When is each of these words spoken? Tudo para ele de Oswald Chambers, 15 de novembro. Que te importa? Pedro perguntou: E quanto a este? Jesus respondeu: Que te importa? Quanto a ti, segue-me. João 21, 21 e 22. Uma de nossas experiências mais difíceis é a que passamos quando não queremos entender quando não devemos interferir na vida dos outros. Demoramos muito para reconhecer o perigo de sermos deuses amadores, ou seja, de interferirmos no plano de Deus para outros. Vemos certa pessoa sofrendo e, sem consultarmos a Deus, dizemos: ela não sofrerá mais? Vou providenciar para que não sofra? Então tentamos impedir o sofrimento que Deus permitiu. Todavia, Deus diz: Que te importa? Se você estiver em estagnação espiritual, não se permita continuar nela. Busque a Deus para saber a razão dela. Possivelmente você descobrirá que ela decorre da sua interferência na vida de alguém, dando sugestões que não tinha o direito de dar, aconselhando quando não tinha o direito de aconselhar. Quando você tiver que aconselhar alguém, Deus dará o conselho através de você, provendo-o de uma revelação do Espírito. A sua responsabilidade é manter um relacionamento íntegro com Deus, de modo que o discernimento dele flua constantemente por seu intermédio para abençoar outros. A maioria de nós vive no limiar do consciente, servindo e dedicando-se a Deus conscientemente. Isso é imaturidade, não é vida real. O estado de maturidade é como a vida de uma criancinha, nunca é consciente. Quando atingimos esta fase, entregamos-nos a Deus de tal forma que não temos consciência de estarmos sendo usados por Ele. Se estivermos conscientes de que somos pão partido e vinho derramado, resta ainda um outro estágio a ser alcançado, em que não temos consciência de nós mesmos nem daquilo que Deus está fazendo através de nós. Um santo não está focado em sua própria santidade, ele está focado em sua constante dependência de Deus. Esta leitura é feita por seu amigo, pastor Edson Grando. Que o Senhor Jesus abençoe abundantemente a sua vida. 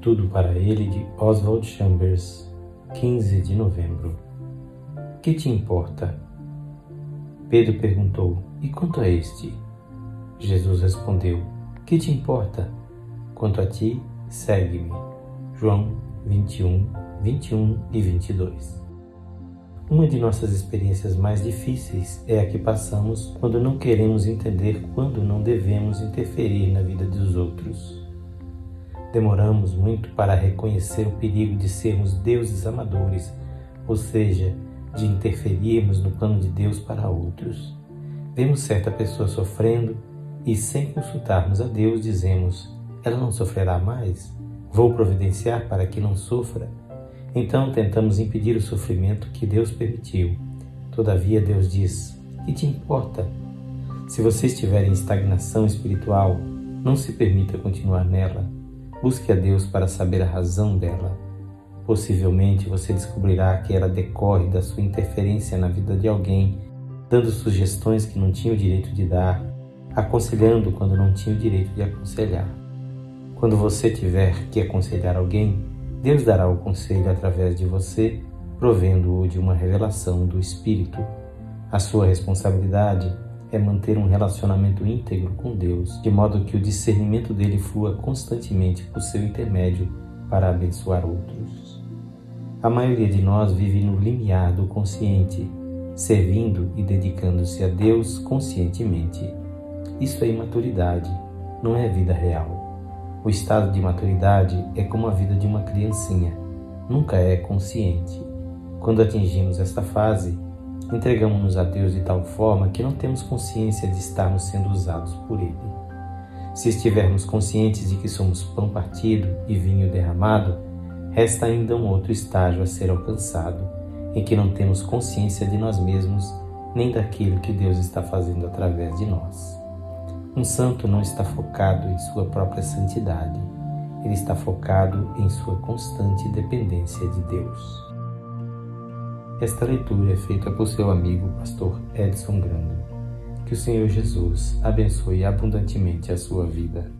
Tudo 0.00 0.28
para 0.28 0.56
ele 0.56 0.86
de 0.86 1.06
Oswald 1.18 1.66
Chambers, 1.66 2.50
15 2.94 3.42
de 3.42 3.54
novembro. 3.54 4.16
Que 5.22 5.34
te 5.34 5.50
importa? 5.50 6.18
Pedro 7.50 7.78
perguntou: 7.78 8.42
E 8.62 8.70
quanto 8.70 9.02
a 9.02 9.06
este? 9.06 9.52
Jesus 10.38 10.80
respondeu: 10.80 11.42
Que 11.84 11.98
te 11.98 12.10
importa? 12.10 12.72
Quanto 13.34 13.60
a 13.60 13.66
ti, 13.66 14.00
segue-me. 14.30 14.90
João 15.54 15.92
21, 16.24 16.86
21 17.22 17.78
e 17.92 18.00
22. 18.00 18.82
Uma 19.90 20.08
de 20.08 20.18
nossas 20.18 20.52
experiências 20.52 21.14
mais 21.14 21.44
difíceis 21.44 22.24
é 22.26 22.40
a 22.40 22.46
que 22.46 22.58
passamos 22.58 23.36
quando 23.38 23.60
não 23.60 23.76
queremos 23.76 24.26
entender 24.26 24.80
quando 24.94 25.22
não 25.22 25.42
devemos 25.42 26.00
interferir 26.00 26.72
na 26.72 26.80
vida 26.80 27.04
dos 27.04 27.36
outros. 27.36 28.09
Demoramos 29.12 29.74
muito 29.74 30.10
para 30.10 30.34
reconhecer 30.34 31.06
o 31.06 31.12
perigo 31.12 31.56
de 31.56 31.68
sermos 31.68 32.14
deuses 32.14 32.66
amadores, 32.66 33.32
ou 33.86 33.96
seja, 33.96 34.54
de 34.96 35.06
interferirmos 35.06 36.02
no 36.02 36.10
plano 36.10 36.40
de 36.40 36.48
Deus 36.48 36.78
para 36.78 37.08
outros. 37.08 37.76
Vemos 38.34 38.60
certa 38.60 38.90
pessoa 38.90 39.28
sofrendo 39.28 39.96
e, 40.46 40.54
sem 40.54 40.92
consultarmos 40.92 41.60
a 41.60 41.66
Deus, 41.66 42.02
dizemos: 42.02 42.74
ela 43.02 43.16
não 43.16 43.32
sofrerá 43.32 43.78
mais? 43.78 44.30
Vou 44.70 44.92
providenciar 44.92 45.68
para 45.68 45.86
que 45.86 46.00
não 46.00 46.14
sofra? 46.14 46.68
Então 47.34 47.72
tentamos 47.72 48.18
impedir 48.18 48.56
o 48.56 48.60
sofrimento 48.60 49.28
que 49.32 49.46
Deus 49.46 49.70
permitiu. 49.70 50.36
Todavia, 50.92 51.40
Deus 51.40 51.70
diz: 51.70 52.20
Que 52.44 52.52
te 52.52 52.66
importa? 52.66 53.26
Se 54.06 54.20
você 54.20 54.46
estiver 54.46 54.84
em 54.86 54.92
estagnação 54.92 55.64
espiritual, 55.64 56.36
não 56.82 56.94
se 56.94 57.12
permita 57.12 57.56
continuar 57.56 58.04
nela. 58.04 58.59
Busque 59.02 59.32
a 59.32 59.34
Deus 59.34 59.66
para 59.66 59.88
saber 59.88 60.20
a 60.20 60.26
razão 60.26 60.76
dela. 60.76 61.16
Possivelmente 61.86 62.68
você 62.68 62.92
descobrirá 62.92 63.56
que 63.58 63.74
ela 63.74 63.88
decorre 63.88 64.48
da 64.48 64.60
sua 64.60 64.82
interferência 64.82 65.56
na 65.56 65.68
vida 65.68 65.96
de 65.96 66.06
alguém, 66.06 66.58
dando 67.08 67.30
sugestões 67.30 68.04
que 68.04 68.18
não 68.18 68.30
tinha 68.30 68.52
o 68.52 68.56
direito 68.56 68.92
de 68.92 69.06
dar, 69.06 69.42
aconselhando 69.96 70.70
quando 70.72 70.96
não 70.96 71.14
tinha 71.14 71.34
o 71.34 71.38
direito 71.38 71.70
de 71.74 71.82
aconselhar. 71.82 72.46
Quando 73.36 73.56
você 73.56 73.90
tiver 73.90 74.48
que 74.50 74.60
aconselhar 74.60 75.16
alguém, 75.16 75.64
Deus 76.02 76.22
dará 76.22 76.46
o 76.46 76.58
conselho 76.58 77.10
através 77.10 77.56
de 77.56 77.64
você, 77.64 78.22
provendo-o 78.58 79.26
de 79.26 79.38
uma 79.38 79.54
revelação 79.54 80.26
do 80.26 80.38
Espírito. 80.38 80.98
A 81.72 81.78
sua 81.78 82.04
responsabilidade 82.04 83.10
é 83.52 83.58
manter 83.58 83.98
um 83.98 84.06
relacionamento 84.06 84.86
íntegro 84.86 85.32
com 85.34 85.54
Deus, 85.56 86.00
de 86.02 86.10
modo 86.10 86.44
que 86.44 86.56
o 86.56 86.60
discernimento 86.60 87.34
dele 87.34 87.58
flua 87.58 87.96
constantemente 87.96 88.84
por 88.84 89.02
seu 89.02 89.22
intermédio 89.22 89.88
para 90.28 90.50
abençoar 90.50 91.04
outros. 91.04 91.82
A 92.62 92.70
maioria 92.70 93.08
de 93.08 93.22
nós 93.22 93.52
vive 93.52 93.82
no 93.82 93.98
limiar 93.98 94.52
do 94.52 94.66
consciente, 94.66 95.50
servindo 95.96 96.70
e 96.76 96.82
dedicando-se 96.82 97.64
a 97.64 97.68
Deus 97.68 98.18
conscientemente. 98.18 99.28
Isso 100.00 100.22
é 100.24 100.28
imaturidade, 100.28 101.10
não 101.62 101.76
é 101.76 101.88
vida 101.88 102.12
real. 102.12 102.60
O 103.24 103.28
estado 103.28 103.72
de 103.72 103.80
maturidade 103.80 104.64
é 104.74 104.84
como 104.84 105.06
a 105.06 105.10
vida 105.10 105.34
de 105.34 105.46
uma 105.46 105.62
criancinha, 105.62 106.32
nunca 106.88 107.16
é 107.16 107.36
consciente. 107.36 108.22
Quando 108.78 109.02
atingimos 109.02 109.58
esta 109.58 109.82
fase, 109.82 110.38
entregamos-nos 110.92 111.56
a 111.56 111.64
Deus 111.64 111.94
de 111.94 112.00
tal 112.00 112.24
forma 112.24 112.68
que 112.68 112.82
não 112.82 112.92
temos 112.92 113.22
consciência 113.22 113.88
de 113.88 113.98
estarmos 113.98 114.44
sendo 114.44 114.68
usados 114.70 115.14
por 115.26 115.40
Ele. 115.40 115.54
Se 116.54 116.68
estivermos 116.68 117.24
conscientes 117.24 117.88
de 117.88 117.96
que 117.96 118.08
somos 118.08 118.42
pão 118.42 118.68
partido 118.68 119.28
e 119.46 119.56
vinho 119.56 119.90
derramado, 119.90 120.58
resta 121.12 121.46
ainda 121.46 121.76
um 121.76 121.88
outro 121.88 122.12
estágio 122.12 122.62
a 122.62 122.66
ser 122.66 122.90
alcançado, 122.90 123.64
em 124.14 124.24
que 124.24 124.34
não 124.34 124.50
temos 124.50 124.82
consciência 124.82 125.46
de 125.46 125.56
nós 125.56 125.78
mesmos 125.78 126.32
nem 126.74 126.90
daquilo 126.90 127.40
que 127.40 127.52
Deus 127.52 127.78
está 127.78 128.02
fazendo 128.02 128.46
através 128.46 128.96
de 128.98 129.06
nós. 129.06 129.58
Um 130.36 130.44
santo 130.44 130.86
não 130.86 131.00
está 131.00 131.24
focado 131.24 131.88
em 131.88 131.98
sua 131.98 132.26
própria 132.26 132.62
santidade, 132.62 133.40
ele 134.04 134.14
está 134.14 134.34
focado 134.34 135.14
em 135.18 135.28
sua 135.28 135.56
constante 135.56 136.28
dependência 136.30 137.06
de 137.08 137.22
Deus. 137.22 137.89
Esta 139.40 139.64
leitura 139.64 140.12
é 140.12 140.16
feita 140.16 140.50
por 140.50 140.68
seu 140.68 140.90
amigo, 140.90 141.26
pastor 141.38 141.80
Edson 141.94 142.40
Grando. 142.40 142.74
Que 143.46 143.54
o 143.54 143.56
Senhor 143.56 143.88
Jesus 143.88 144.60
abençoe 144.62 145.24
abundantemente 145.24 146.12
a 146.12 146.18
sua 146.18 146.44
vida. 146.46 146.92